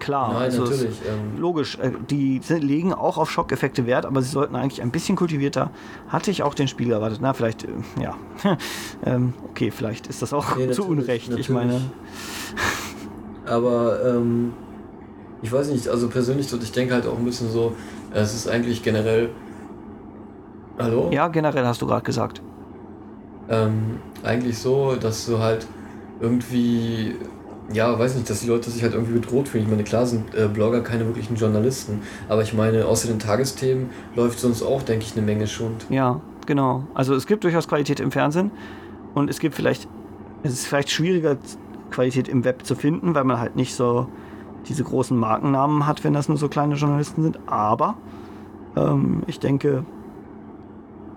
klar. 0.07 0.33
Nein, 0.33 0.43
also 0.43 0.63
natürlich. 0.63 1.01
Ähm, 1.05 1.39
Logisch, 1.39 1.77
äh, 1.79 1.91
die 2.09 2.41
legen 2.47 2.93
auch 2.93 3.17
auf 3.17 3.29
Schockeffekte 3.29 3.85
Wert, 3.85 4.05
aber 4.05 4.21
sie 4.21 4.29
sollten 4.29 4.55
eigentlich 4.55 4.81
ein 4.81 4.89
bisschen 4.89 5.17
kultivierter. 5.17 5.69
Hatte 6.07 6.31
ich 6.31 6.43
auch 6.43 6.53
den 6.53 6.69
Spiel 6.69 6.91
erwartet. 6.91 7.19
Na, 7.21 7.33
vielleicht, 7.33 7.65
äh, 7.65 7.67
ja. 8.01 8.15
ähm, 9.05 9.33
okay, 9.49 9.69
vielleicht 9.69 10.07
ist 10.07 10.21
das 10.21 10.31
auch 10.31 10.55
Nee, 10.55 10.69
zu 10.71 10.83
natürlich, 10.83 10.89
Unrecht. 10.89 11.23
Ich 11.25 11.29
natürlich. 11.29 11.49
meine, 11.49 11.81
aber 13.45 14.05
ähm, 14.05 14.53
ich 15.41 15.51
weiß 15.51 15.69
nicht, 15.69 15.89
also 15.89 16.07
persönlich, 16.07 16.51
ich 16.51 16.71
denke 16.71 16.93
halt 16.93 17.05
auch 17.05 17.17
ein 17.17 17.25
bisschen 17.25 17.51
so, 17.51 17.75
es 18.13 18.33
ist 18.33 18.47
eigentlich 18.47 18.81
generell. 18.83 19.29
Hallo? 20.79 21.09
ja, 21.11 21.27
generell 21.27 21.65
hast 21.65 21.81
du 21.81 21.87
gerade 21.87 22.03
gesagt. 22.03 22.41
ähm, 23.49 23.99
eigentlich 24.23 24.57
so, 24.57 24.95
dass 24.95 25.25
du 25.25 25.39
halt 25.39 25.67
irgendwie, 26.21 27.15
ja, 27.73 27.97
weiß 27.97 28.15
nicht, 28.15 28.29
dass 28.29 28.41
die 28.41 28.47
Leute 28.47 28.69
sich 28.69 28.81
halt 28.83 28.93
irgendwie 28.93 29.13
bedroht 29.13 29.49
fühlen. 29.49 29.65
Ich 29.65 29.69
meine, 29.69 29.83
klar 29.83 30.05
sind 30.05 30.33
äh, 30.33 30.47
Blogger 30.47 30.81
keine 30.81 31.05
wirklichen 31.05 31.35
Journalisten, 31.35 32.01
aber 32.29 32.41
ich 32.41 32.53
meine, 32.53 32.85
außer 32.85 33.07
den 33.07 33.19
Tagesthemen 33.19 33.89
läuft 34.15 34.39
sonst 34.39 34.63
auch, 34.63 34.83
denke 34.83 35.05
ich, 35.05 35.15
eine 35.17 35.25
Menge 35.25 35.47
Schund. 35.47 35.85
Ja, 35.89 36.21
genau. 36.45 36.83
Also 36.93 37.13
es 37.13 37.27
gibt 37.27 37.43
durchaus 37.43 37.67
Qualität 37.67 37.99
im 37.99 38.11
Fernsehen 38.11 38.51
und 39.15 39.29
es 39.29 39.39
gibt 39.39 39.55
vielleicht, 39.55 39.87
es 40.43 40.53
ist 40.53 40.67
vielleicht 40.67 40.89
schwieriger, 40.89 41.37
Qualität 41.91 42.27
im 42.27 42.43
Web 42.43 42.65
zu 42.65 42.75
finden, 42.75 43.15
weil 43.15 43.23
man 43.23 43.39
halt 43.39 43.55
nicht 43.55 43.73
so 43.73 44.07
diese 44.67 44.83
großen 44.83 45.17
Markennamen 45.17 45.87
hat, 45.87 46.03
wenn 46.03 46.13
das 46.13 46.27
nur 46.27 46.37
so 46.37 46.49
kleine 46.49 46.75
Journalisten 46.75 47.23
sind. 47.23 47.39
Aber 47.47 47.95
ähm, 48.75 49.23
ich 49.27 49.39
denke, 49.39 49.85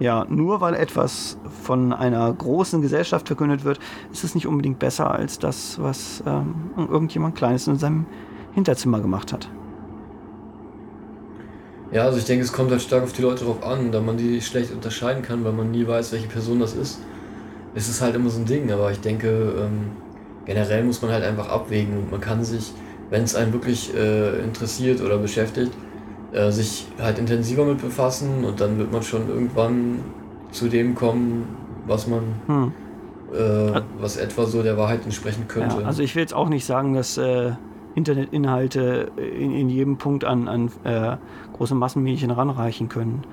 ja, 0.01 0.27
nur 0.29 0.63
weil 0.63 0.75
etwas 0.75 1.37
von 1.63 1.93
einer 1.93 2.33
großen 2.33 2.81
Gesellschaft 2.81 3.27
verkündet 3.27 3.65
wird, 3.65 3.79
ist 4.11 4.25
es 4.25 4.35
nicht 4.35 4.47
unbedingt 4.47 4.79
besser 4.79 5.11
als 5.11 5.39
das, 5.39 5.79
was 5.81 6.23
ähm, 6.27 6.55
irgendjemand 6.77 7.37
Kleines 7.37 7.69
in 7.69 7.77
seinem 7.77 8.07
Hinterzimmer 8.55 9.01
gemacht 9.01 9.33
hat. 9.33 9.49
Ja, 11.93 12.05
also 12.05 12.19
ich 12.19 12.25
denke, 12.25 12.45
es 12.45 12.53
kommt 12.53 12.71
halt 12.71 12.81
stark 12.81 13.03
auf 13.03 13.13
die 13.13 13.23
Leute 13.23 13.45
drauf 13.45 13.63
an, 13.63 13.93
da 13.93 14.01
man 14.01 14.17
die 14.17 14.41
schlecht 14.41 14.73
unterscheiden 14.73 15.23
kann, 15.23 15.45
weil 15.45 15.53
man 15.53 15.71
nie 15.71 15.87
weiß, 15.87 16.13
welche 16.13 16.29
Person 16.29 16.61
das 16.61 16.73
ist. 16.73 17.01
Es 17.75 17.89
ist 17.89 18.01
halt 18.01 18.15
immer 18.15 18.31
so 18.31 18.41
ein 18.41 18.47
Ding, 18.47 18.73
aber 18.73 18.91
ich 18.91 19.01
denke, 19.01 19.29
ähm, 19.29 19.91
generell 20.47 20.83
muss 20.85 21.03
man 21.03 21.11
halt 21.11 21.25
einfach 21.25 21.49
abwägen 21.49 21.99
und 21.99 22.11
man 22.11 22.21
kann 22.21 22.43
sich, 22.43 22.73
wenn 23.11 23.25
es 23.25 23.35
einen 23.35 23.53
wirklich 23.53 23.95
äh, 23.95 24.39
interessiert 24.43 25.03
oder 25.03 25.19
beschäftigt, 25.19 25.73
äh, 26.33 26.51
sich 26.51 26.87
halt 27.01 27.19
intensiver 27.19 27.65
mit 27.65 27.81
befassen 27.81 28.45
und 28.45 28.61
dann 28.61 28.79
wird 28.79 28.93
man 28.93 29.03
schon 29.03 29.29
irgendwann 29.29 30.01
zu 30.53 30.69
dem 30.69 30.95
kommen, 30.95 31.45
was 31.87 32.07
man, 32.07 32.23
Hm. 32.47 32.73
äh, 33.33 33.81
was 34.01 34.17
etwa 34.17 34.47
so 34.47 34.63
der 34.63 34.77
Wahrheit 34.77 35.05
entsprechen 35.05 35.47
könnte. 35.49 35.81
Ja, 35.81 35.87
also 35.87 36.03
ich 36.03 36.15
will 36.15 36.23
jetzt 36.23 36.35
auch 36.35 36.49
nicht 36.49 36.65
sagen, 36.65 36.95
dass 36.95 37.17
äh, 37.19 37.53
Internetinhalte 37.95 39.11
in, 39.17 39.53
in 39.53 39.69
jedem 39.69 39.97
Punkt 39.97 40.25
an, 40.25 40.49
an 40.49 40.71
äh, 40.85 41.17
große 41.57 41.75
Massenmedien 41.75 42.31
ranreichen 42.31 42.89
können. 42.89 43.25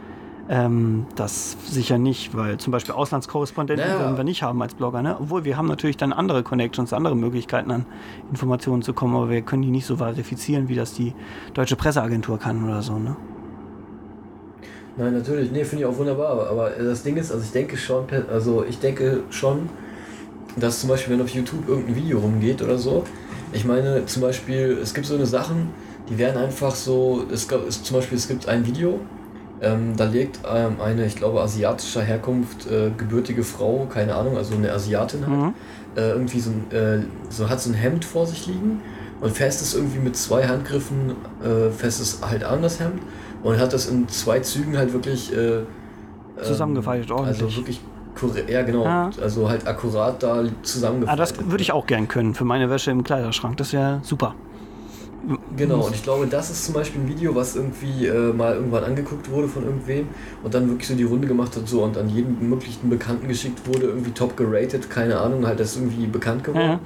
Ähm, 0.50 1.06
das 1.16 1.58
sicher 1.68 1.98
nicht, 1.98 2.36
weil 2.36 2.58
zum 2.58 2.72
Beispiel 2.72 2.94
Auslandskorrespondenten 2.94 3.86
Naja. 3.86 4.00
werden 4.00 4.18
wir 4.18 4.24
nicht 4.24 4.44
haben 4.44 4.62
als 4.62 4.76
Blogger. 4.76 5.02
Ne? 5.02 5.18
Obwohl 5.20 5.44
wir 5.44 5.58
haben 5.58 5.68
natürlich 5.68 5.98
dann 5.98 6.14
andere 6.14 6.42
Connections, 6.44 6.94
andere 6.94 7.16
Möglichkeiten 7.18 7.70
an 7.70 7.86
Informationen 8.30 8.82
zu 8.82 8.94
kommen, 8.94 9.16
aber 9.16 9.30
wir 9.30 9.42
können 9.42 9.64
die 9.64 9.72
nicht 9.72 9.86
so 9.86 9.98
verifizieren, 9.98 10.70
wie 10.70 10.76
das 10.76 10.94
die 10.94 11.14
deutsche 11.54 11.76
Presseagentur 11.76 12.40
kann 12.40 12.64
oder 12.64 12.82
so. 12.82 12.98
Ne? 12.98 13.18
Nein, 14.96 15.14
natürlich, 15.14 15.52
nee, 15.52 15.66
finde 15.66 15.84
ich 15.84 15.90
auch 15.90 15.98
wunderbar. 15.98 16.30
Aber, 16.32 16.50
aber 16.50 16.70
das 16.70 17.04
Ding 17.04 17.18
ist, 17.18 17.32
also 17.32 17.44
ich 17.44 17.52
denke 17.52 17.76
schon, 17.76 18.06
also 18.32 18.64
ich 18.64 18.80
denke 18.80 19.24
schon, 19.30 19.70
dass 20.56 20.80
zum 20.80 20.90
Beispiel, 20.90 21.14
wenn 21.14 21.22
auf 21.22 21.30
YouTube 21.30 21.68
irgendein 21.68 21.96
Video 21.96 22.20
rumgeht 22.20 22.62
oder 22.62 22.78
so, 22.78 23.04
ich 23.54 23.66
meine, 23.66 24.06
zum 24.06 24.22
Beispiel, 24.22 24.78
es 24.82 24.94
gibt 24.94 25.06
so 25.08 25.16
eine 25.16 25.26
Sachen, 25.26 25.70
die 26.10 26.18
werden 26.18 26.42
einfach 26.42 26.74
so, 26.74 27.26
es 27.32 27.48
gab, 27.48 27.68
es, 27.68 27.84
zum 27.84 27.98
Beispiel, 27.98 28.18
es 28.18 28.28
gibt 28.28 28.48
ein 28.48 28.66
Video, 28.66 29.00
ähm, 29.62 29.94
da 29.98 30.06
legt 30.06 30.40
ähm, 30.52 30.78
eine, 30.84 31.06
ich 31.06 31.16
glaube, 31.16 31.42
asiatischer 31.42 32.02
Herkunft, 32.02 32.70
äh, 32.70 32.92
gebürtige 32.98 33.44
Frau, 33.44 33.88
keine 33.92 34.16
Ahnung, 34.16 34.38
also 34.38 34.56
eine 34.56 34.72
Asiatin 34.72 35.22
halt, 35.28 35.38
Mhm. 35.38 35.54
äh, 35.96 36.10
irgendwie 36.12 36.40
so, 36.40 36.52
ein, 36.52 36.72
äh, 36.76 37.00
so 37.30 37.50
hat 37.50 37.60
so 37.62 37.72
ein 37.72 37.74
Hemd 37.74 38.06
vor 38.06 38.26
sich 38.28 38.46
liegen 38.48 38.82
und 39.22 39.32
fässt 39.32 39.62
es 39.62 39.74
irgendwie 39.74 40.00
mit 40.00 40.16
zwei 40.16 40.48
Handgriffen, 40.48 41.16
äh, 41.44 41.72
fässt 41.72 42.00
es 42.02 42.20
halt 42.22 42.44
an 42.44 42.62
das 42.62 42.80
Hemd 42.80 43.02
und 43.44 43.58
hat 43.60 43.74
das 43.74 43.88
in 43.88 44.08
zwei 44.10 44.40
Zügen 44.42 44.78
halt 44.78 44.94
wirklich 44.94 45.34
äh, 45.36 45.62
Zusammengefaltet, 46.42 47.10
ähm, 47.10 47.16
ordentlich. 47.16 47.42
Also 47.44 47.56
wirklich 47.58 47.82
ja 48.50 48.64
genau, 48.64 48.84
Ja. 48.84 49.10
also 49.22 49.48
halt 49.48 49.68
akkurat 49.68 50.22
da 50.24 50.42
Ah, 50.42 50.46
zusammengefaltet. 50.64 51.20
das 51.38 51.50
würde 51.52 51.62
ich 51.62 51.72
auch 51.72 51.86
gern 51.86 52.08
können 52.08 52.34
für 52.34 52.46
meine 52.46 52.68
Wäsche 52.70 52.90
im 52.90 53.04
Kleiderschrank. 53.04 53.58
Das 53.58 53.74
wäre 53.74 54.00
super. 54.02 54.34
Genau, 55.58 55.86
und 55.86 55.96
ich 55.96 56.04
glaube, 56.04 56.28
das 56.28 56.52
ist 56.52 56.66
zum 56.66 56.76
Beispiel 56.76 57.02
ein 57.02 57.10
Video, 57.10 57.34
was 57.36 57.56
irgendwie 57.56 58.06
äh, 58.06 58.32
mal 58.32 58.56
irgendwann 58.56 58.84
angeguckt 58.84 59.30
wurde 59.32 59.48
von 59.48 59.64
irgendwem 59.66 60.08
und 60.44 60.54
dann 60.54 60.70
wirklich 60.70 60.88
so 60.88 60.94
die 60.96 61.04
Runde 61.04 61.28
gemacht 61.28 61.56
hat, 61.56 61.68
so 61.68 61.84
und 61.84 61.98
an 61.98 62.10
jeden 62.10 62.48
möglichen 62.48 62.90
Bekannten 62.90 63.28
geschickt 63.28 63.68
wurde, 63.68 63.88
irgendwie 63.88 64.12
top 64.12 64.38
geratet, 64.38 64.90
keine 64.90 65.20
Ahnung, 65.20 65.48
halt 65.48 65.60
das 65.60 65.76
irgendwie 65.76 66.06
bekannt 66.06 66.44
geworden. 66.44 66.80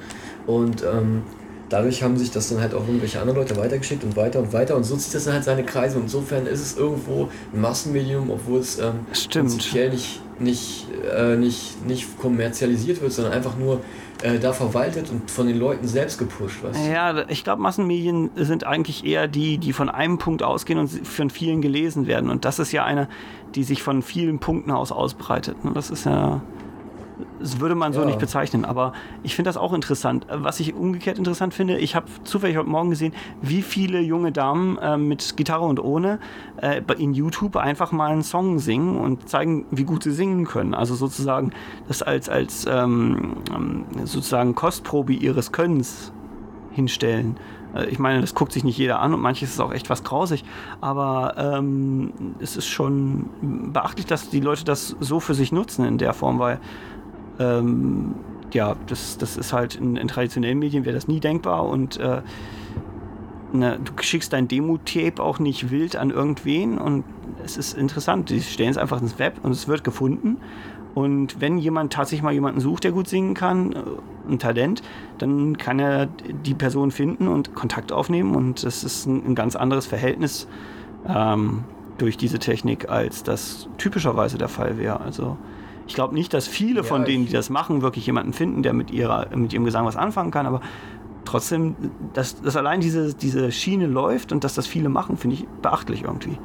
Und 0.47 0.83
ähm, 0.83 1.23
dadurch 1.71 2.03
haben 2.03 2.17
sich 2.17 2.31
das 2.31 2.49
dann 2.49 2.59
halt 2.59 2.73
auch 2.73 2.85
irgendwelche 2.85 3.19
anderen 3.19 3.39
Leute 3.39 3.55
weitergeschickt 3.57 4.03
und 4.03 4.15
weiter 4.15 4.39
und 4.39 4.53
weiter 4.53 4.75
und 4.75 4.83
so 4.83 4.95
zieht 4.97 5.13
das 5.15 5.25
dann 5.25 5.35
halt 5.35 5.43
seine 5.43 5.63
Kreise. 5.63 5.97
Und 5.97 6.03
insofern 6.03 6.45
ist 6.45 6.61
es 6.61 6.77
irgendwo 6.77 7.29
ein 7.53 7.61
Massenmedium, 7.61 8.29
obwohl 8.29 8.59
es 8.59 8.77
ähm, 8.79 9.05
prinzipiell 9.29 9.89
nicht, 9.89 10.21
nicht, 10.39 10.87
äh, 11.15 11.35
nicht, 11.35 11.85
nicht 11.87 12.19
kommerzialisiert 12.19 13.01
wird, 13.01 13.13
sondern 13.13 13.33
einfach 13.33 13.57
nur 13.57 13.81
äh, 14.21 14.37
da 14.37 14.53
verwaltet 14.53 15.09
und 15.09 15.31
von 15.31 15.47
den 15.47 15.57
Leuten 15.57 15.87
selbst 15.87 16.19
gepusht. 16.19 16.63
Weißt 16.63 16.77
du? 16.77 16.91
Ja, 16.91 17.27
ich 17.29 17.43
glaube, 17.43 17.61
Massenmedien 17.61 18.29
sind 18.35 18.65
eigentlich 18.65 19.05
eher 19.05 19.27
die, 19.27 19.57
die 19.57 19.73
von 19.73 19.89
einem 19.89 20.17
Punkt 20.17 20.43
ausgehen 20.43 20.77
und 20.77 20.89
von 20.89 21.29
vielen 21.29 21.61
gelesen 21.61 22.05
werden. 22.05 22.29
Und 22.29 22.45
das 22.45 22.59
ist 22.59 22.71
ja 22.71 22.83
eine, 22.83 23.07
die 23.55 23.63
sich 23.63 23.81
von 23.81 24.01
vielen 24.01 24.39
Punkten 24.39 24.71
aus 24.71 24.91
ausbreitet. 24.91 25.63
Ne, 25.63 25.71
Das 25.73 25.89
ist 25.89 26.05
ja. 26.05 26.41
Das 27.39 27.59
würde 27.59 27.75
man 27.75 27.93
so 27.93 27.99
Ja. 28.01 28.05
nicht 28.05 28.19
bezeichnen, 28.19 28.65
aber 28.65 28.93
ich 29.23 29.35
finde 29.35 29.49
das 29.49 29.57
auch 29.57 29.73
interessant. 29.73 30.25
Was 30.29 30.59
ich 30.59 30.73
umgekehrt 30.73 31.17
interessant 31.17 31.53
finde, 31.53 31.77
ich 31.77 31.95
habe 31.95 32.07
zufällig 32.23 32.57
heute 32.57 32.69
Morgen 32.69 32.89
gesehen, 32.89 33.13
wie 33.41 33.61
viele 33.61 33.99
junge 33.99 34.31
Damen 34.31 34.77
äh, 34.77 34.97
mit 34.97 35.37
Gitarre 35.37 35.65
und 35.65 35.79
ohne 35.79 36.19
äh, 36.57 36.81
in 36.97 37.13
YouTube 37.13 37.57
einfach 37.57 37.91
mal 37.91 38.11
einen 38.11 38.23
Song 38.23 38.59
singen 38.59 38.97
und 38.97 39.29
zeigen, 39.29 39.65
wie 39.71 39.83
gut 39.83 40.03
sie 40.03 40.11
singen 40.11 40.45
können. 40.45 40.73
Also 40.73 40.95
sozusagen 40.95 41.51
das 41.87 42.01
als, 42.01 42.29
als 42.29 42.65
ähm, 42.69 43.33
ähm, 43.55 43.85
sozusagen 44.05 44.55
Kostprobe 44.55 45.13
ihres 45.13 45.51
Könnens 45.51 46.11
hinstellen. 46.71 47.37
Äh, 47.75 47.85
Ich 47.87 47.99
meine, 47.99 48.21
das 48.21 48.33
guckt 48.35 48.51
sich 48.51 48.63
nicht 48.63 48.77
jeder 48.77 48.99
an 48.99 49.13
und 49.13 49.21
manches 49.21 49.49
ist 49.51 49.59
auch 49.59 49.73
echt 49.73 49.89
was 49.89 50.03
grausig, 50.03 50.43
aber 50.79 51.35
ähm, 51.37 52.13
es 52.39 52.55
ist 52.55 52.67
schon 52.67 53.29
beachtlich, 53.73 54.05
dass 54.05 54.29
die 54.29 54.39
Leute 54.39 54.63
das 54.63 54.95
so 54.99 55.19
für 55.19 55.33
sich 55.33 55.51
nutzen 55.51 55.85
in 55.85 55.97
der 55.97 56.13
Form, 56.13 56.39
weil 56.39 56.59
ähm, 57.41 58.15
ja, 58.53 58.75
das, 58.87 59.17
das 59.17 59.37
ist 59.37 59.53
halt 59.53 59.75
in, 59.75 59.95
in 59.95 60.07
traditionellen 60.07 60.59
Medien 60.59 60.85
wäre 60.85 60.95
das 60.95 61.07
nie 61.07 61.19
denkbar 61.19 61.65
und 61.65 61.97
äh, 61.97 62.21
ne, 63.53 63.79
du 63.83 63.91
schickst 64.01 64.33
dein 64.33 64.47
Demo-Tape 64.47 65.21
auch 65.21 65.39
nicht 65.39 65.71
wild 65.71 65.95
an 65.95 66.11
irgendwen 66.11 66.77
und 66.77 67.03
es 67.43 67.57
ist 67.57 67.73
interessant. 67.73 68.29
Die 68.29 68.41
stellen 68.41 68.69
es 68.69 68.77
einfach 68.77 69.01
ins 69.01 69.19
Web 69.19 69.39
und 69.43 69.51
es 69.51 69.67
wird 69.67 69.83
gefunden. 69.83 70.37
Und 70.93 71.39
wenn 71.39 71.57
jemand 71.57 71.93
tatsächlich 71.93 72.21
mal 72.21 72.33
jemanden 72.33 72.59
sucht, 72.59 72.83
der 72.83 72.91
gut 72.91 73.07
singen 73.07 73.33
kann, 73.33 73.73
äh, 73.73 73.79
ein 74.29 74.39
Talent, 74.39 74.81
dann 75.17 75.57
kann 75.57 75.79
er 75.79 76.07
die 76.07 76.53
Person 76.53 76.91
finden 76.91 77.27
und 77.27 77.55
Kontakt 77.55 77.91
aufnehmen. 77.91 78.35
Und 78.35 78.63
das 78.63 78.83
ist 78.83 79.05
ein, 79.05 79.25
ein 79.25 79.35
ganz 79.35 79.55
anderes 79.55 79.85
Verhältnis 79.85 80.47
ähm, 81.07 81.63
durch 81.97 82.17
diese 82.17 82.39
Technik, 82.39 82.89
als 82.89 83.23
das 83.23 83.67
typischerweise 83.77 84.37
der 84.37 84.49
Fall 84.49 84.77
wäre. 84.77 84.99
Also 84.99 85.37
ich 85.91 85.95
glaube 85.95 86.13
nicht, 86.13 86.33
dass 86.33 86.47
viele 86.47 86.83
Ja, 86.83 86.83
von 86.83 87.03
denen, 87.03 87.25
die 87.25 87.33
das 87.33 87.49
machen, 87.49 87.81
wirklich 87.81 88.05
jemanden 88.05 88.31
finden, 88.31 88.63
der 88.63 88.71
mit, 88.71 88.91
ihrer, 88.91 89.27
mit 89.35 89.51
ihrem 89.51 89.65
Gesang 89.65 89.85
was 89.85 89.97
anfangen 89.97 90.31
kann. 90.31 90.45
Aber 90.45 90.61
trotzdem, 91.25 91.75
dass, 92.13 92.41
dass 92.41 92.55
allein 92.55 92.79
diese, 92.79 93.13
diese 93.13 93.51
Schiene 93.51 93.87
läuft 93.87 94.31
und 94.31 94.45
dass 94.45 94.53
das 94.53 94.67
viele 94.67 94.87
machen, 94.87 95.17
finde 95.17 95.35
ich 95.35 95.47
beachtlich 95.61 96.03
irgendwie. 96.03 96.39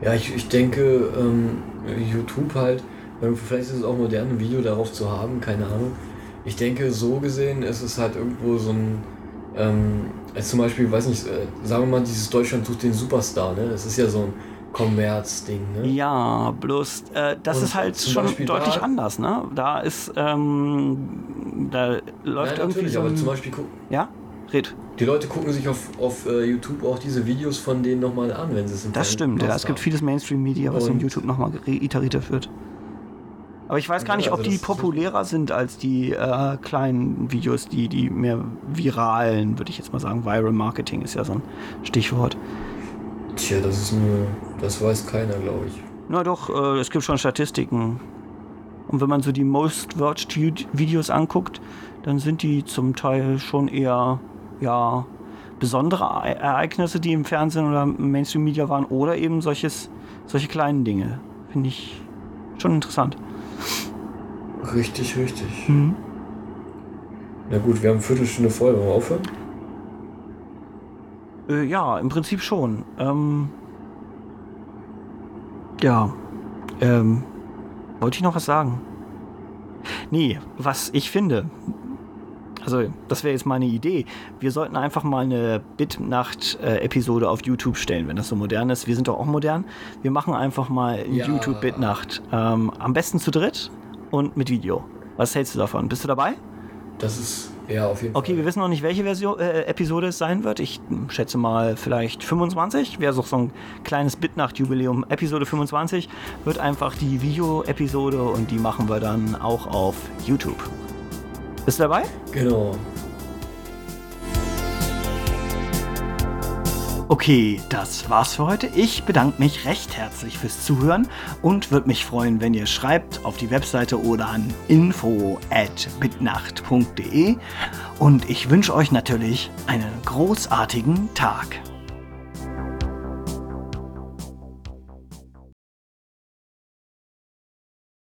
Ja, 0.00 0.14
ich, 0.14 0.32
ich 0.32 0.48
denke, 0.48 1.12
ähm, 1.18 1.64
YouTube 1.84 2.54
halt, 2.54 2.84
ähm, 3.20 3.36
vielleicht 3.36 3.70
ist 3.70 3.78
es 3.78 3.84
auch 3.84 3.96
modern, 3.96 4.28
ein 4.30 4.40
Video 4.40 4.60
darauf 4.60 4.92
zu 4.92 5.10
haben, 5.10 5.40
keine 5.40 5.66
Ahnung. 5.66 5.96
Ich 6.44 6.54
denke, 6.54 6.92
so 6.92 7.18
gesehen 7.18 7.64
ist 7.64 7.82
es 7.82 7.98
halt 7.98 8.14
irgendwo 8.14 8.58
so 8.58 8.70
ein, 8.70 9.02
ähm, 9.56 10.12
als 10.36 10.50
zum 10.50 10.60
Beispiel, 10.60 10.90
weiß 10.90 11.08
nicht, 11.08 11.26
äh, 11.26 11.48
sagen 11.64 11.82
wir 11.82 11.98
mal, 11.98 12.00
dieses 12.00 12.30
Deutschland 12.30 12.64
sucht 12.64 12.84
den 12.84 12.92
Superstar, 12.92 13.54
ne? 13.54 13.68
Das 13.68 13.86
ist 13.86 13.96
ja 13.96 14.06
so 14.06 14.20
ein 14.20 14.34
Kommerzding, 14.72 15.60
ne? 15.72 15.86
Ja, 15.88 16.52
bloß 16.60 17.04
äh, 17.14 17.36
das 17.42 17.58
Und 17.58 17.64
ist 17.64 17.74
halt 17.74 17.98
schon 17.98 18.24
Beispiel 18.24 18.46
deutlich 18.46 18.74
da- 18.76 18.80
anders, 18.80 19.18
ne? 19.18 19.44
Da 19.54 19.80
ist, 19.80 20.12
ähm, 20.16 21.68
da 21.70 21.98
läuft 22.24 22.58
Ja, 22.58 22.64
irgendwie 22.64 22.88
so 22.88 23.00
aber 23.00 23.08
ein, 23.08 23.16
zum 23.16 23.26
Beispiel, 23.26 23.52
guck- 23.52 23.66
Ja, 23.90 24.08
red. 24.52 24.74
die 24.98 25.04
Leute 25.04 25.26
gucken 25.26 25.52
sich 25.52 25.68
auf, 25.68 25.90
auf 26.00 26.26
äh, 26.26 26.44
YouTube 26.44 26.84
auch 26.84 26.98
diese 26.98 27.26
Videos 27.26 27.58
von 27.58 27.82
denen 27.82 28.00
nochmal 28.00 28.32
an, 28.32 28.54
wenn 28.54 28.66
sie 28.66 28.74
es 28.74 28.84
im 28.86 28.92
Das 28.92 29.12
stimmt, 29.12 29.42
ja. 29.42 29.54
Es 29.54 29.66
gibt 29.66 29.78
vieles 29.78 30.02
Mainstream-Media, 30.02 30.72
was 30.74 30.88
in 30.88 31.00
YouTube 31.00 31.24
nochmal 31.24 31.52
iteriert 31.66 32.30
wird. 32.30 32.48
Aber 33.68 33.78
ich 33.78 33.88
weiß 33.88 34.04
gar 34.04 34.16
nicht, 34.18 34.30
ob 34.32 34.40
Also 34.40 34.50
die 34.50 34.58
populärer 34.58 35.24
sind 35.24 35.50
als 35.50 35.78
die 35.78 36.12
äh, 36.12 36.56
kleinen 36.58 37.32
Videos, 37.32 37.68
die, 37.68 37.88
die 37.88 38.10
mehr 38.10 38.44
viralen, 38.74 39.58
würde 39.58 39.70
ich 39.70 39.78
jetzt 39.78 39.94
mal 39.94 39.98
sagen. 39.98 40.26
Viral 40.26 40.52
Marketing 40.52 41.00
ist 41.00 41.14
ja 41.14 41.24
so 41.24 41.32
ein 41.34 41.42
Stichwort. 41.82 42.36
Tja, 43.36 43.58
das 43.60 43.76
ist 43.80 43.92
nur. 43.92 44.26
Das 44.60 44.80
weiß 44.82 45.06
keiner, 45.06 45.34
glaube 45.34 45.66
ich. 45.66 45.82
Na 46.08 46.22
doch, 46.22 46.48
äh, 46.50 46.78
es 46.80 46.90
gibt 46.90 47.04
schon 47.04 47.18
Statistiken. 47.18 47.98
Und 48.88 49.00
wenn 49.00 49.08
man 49.08 49.22
so 49.22 49.32
die 49.32 49.44
Most 49.44 49.98
Watched 49.98 50.36
Vid- 50.36 50.66
Videos 50.72 51.08
anguckt, 51.10 51.60
dann 52.02 52.18
sind 52.18 52.42
die 52.42 52.64
zum 52.64 52.94
Teil 52.94 53.38
schon 53.38 53.68
eher, 53.68 54.18
ja, 54.60 55.06
besondere 55.58 56.04
E- 56.24 56.32
Ereignisse, 56.32 57.00
die 57.00 57.12
im 57.12 57.24
Fernsehen 57.24 57.68
oder 57.68 57.84
im 57.84 58.10
Mainstream 58.10 58.44
Media 58.44 58.68
waren 58.68 58.84
oder 58.84 59.16
eben 59.16 59.40
solches, 59.40 59.88
solche 60.26 60.48
kleinen 60.48 60.84
Dinge. 60.84 61.20
Finde 61.52 61.68
ich 61.68 62.02
schon 62.58 62.72
interessant. 62.74 63.16
Richtig, 64.74 65.16
richtig. 65.16 65.68
Mhm. 65.68 65.94
Na 67.50 67.58
gut, 67.58 67.82
wir 67.82 67.90
haben 67.90 67.96
eine 67.96 68.02
Viertelstunde 68.04 68.50
voll. 68.50 68.74
Wollen 68.74 68.86
wir 68.86 68.94
aufhören? 68.94 69.22
Äh, 71.48 71.64
ja, 71.64 71.98
im 71.98 72.08
Prinzip 72.08 72.40
schon. 72.40 72.84
Ähm, 72.98 73.50
ja, 75.82 76.12
ähm, 76.80 77.24
wollte 78.00 78.16
ich 78.16 78.22
noch 78.22 78.34
was 78.34 78.44
sagen? 78.44 78.80
Nee, 80.10 80.38
was 80.58 80.90
ich 80.92 81.10
finde, 81.10 81.46
also 82.64 82.84
das 83.08 83.24
wäre 83.24 83.32
jetzt 83.32 83.46
meine 83.46 83.64
Idee, 83.66 84.06
wir 84.38 84.52
sollten 84.52 84.76
einfach 84.76 85.02
mal 85.02 85.24
eine 85.24 85.60
Bitnacht-Episode 85.76 87.28
auf 87.28 87.44
YouTube 87.44 87.76
stellen, 87.76 88.06
wenn 88.06 88.14
das 88.16 88.28
so 88.28 88.36
modern 88.36 88.70
ist. 88.70 88.86
Wir 88.86 88.94
sind 88.94 89.08
doch 89.08 89.18
auch 89.18 89.26
modern. 89.26 89.64
Wir 90.02 90.12
machen 90.12 90.34
einfach 90.34 90.68
mal 90.68 91.04
Ja. 91.10 91.26
YouTube-Bitnacht. 91.26 92.22
Ähm, 92.30 92.70
am 92.78 92.92
besten 92.92 93.18
zu 93.18 93.32
dritt 93.32 93.70
und 94.12 94.36
mit 94.36 94.50
Video. 94.50 94.84
Was 95.16 95.34
hältst 95.34 95.54
du 95.54 95.58
davon? 95.58 95.88
Bist 95.88 96.04
du 96.04 96.08
dabei? 96.08 96.34
Das 96.98 97.18
ist. 97.18 97.51
Ja, 97.72 97.86
auf 97.88 98.02
jeden 98.02 98.14
Okay, 98.14 98.32
wir 98.32 98.36
Fall. 98.38 98.46
wissen 98.46 98.58
noch 98.60 98.68
nicht, 98.68 98.82
welche 98.82 99.02
Version, 99.04 99.38
äh, 99.38 99.62
Episode 99.62 100.08
es 100.08 100.18
sein 100.18 100.44
wird. 100.44 100.60
Ich 100.60 100.80
schätze 101.08 101.38
mal 101.38 101.76
vielleicht 101.76 102.22
25. 102.24 103.00
Wäre 103.00 103.12
so 103.12 103.22
so 103.22 103.36
ein 103.36 103.50
kleines 103.84 104.16
Bitnacht-Jubiläum. 104.16 105.04
Episode 105.08 105.46
25 105.46 106.08
wird 106.44 106.58
einfach 106.58 106.94
die 106.94 107.22
Video-Episode 107.22 108.22
und 108.22 108.50
die 108.50 108.58
machen 108.58 108.88
wir 108.88 109.00
dann 109.00 109.34
auch 109.36 109.66
auf 109.66 109.94
YouTube. 110.26 110.58
Bist 111.64 111.78
du 111.78 111.84
dabei? 111.84 112.02
Genau. 112.32 112.76
Okay, 117.12 117.60
das 117.68 118.08
war's 118.08 118.36
für 118.36 118.46
heute. 118.46 118.68
Ich 118.68 119.04
bedanke 119.04 119.38
mich 119.38 119.66
recht 119.66 119.98
herzlich 119.98 120.38
fürs 120.38 120.64
Zuhören 120.64 121.06
und 121.42 121.70
würde 121.70 121.86
mich 121.86 122.06
freuen, 122.06 122.40
wenn 122.40 122.54
ihr 122.54 122.64
schreibt 122.64 123.22
auf 123.26 123.36
die 123.36 123.50
Webseite 123.50 124.02
oder 124.02 124.30
an 124.30 124.48
info@bitnacht.de 124.68 127.36
und 127.98 128.30
ich 128.30 128.48
wünsche 128.48 128.74
euch 128.74 128.92
natürlich 128.92 129.50
einen 129.66 129.92
großartigen 130.06 131.12
Tag. 131.12 131.60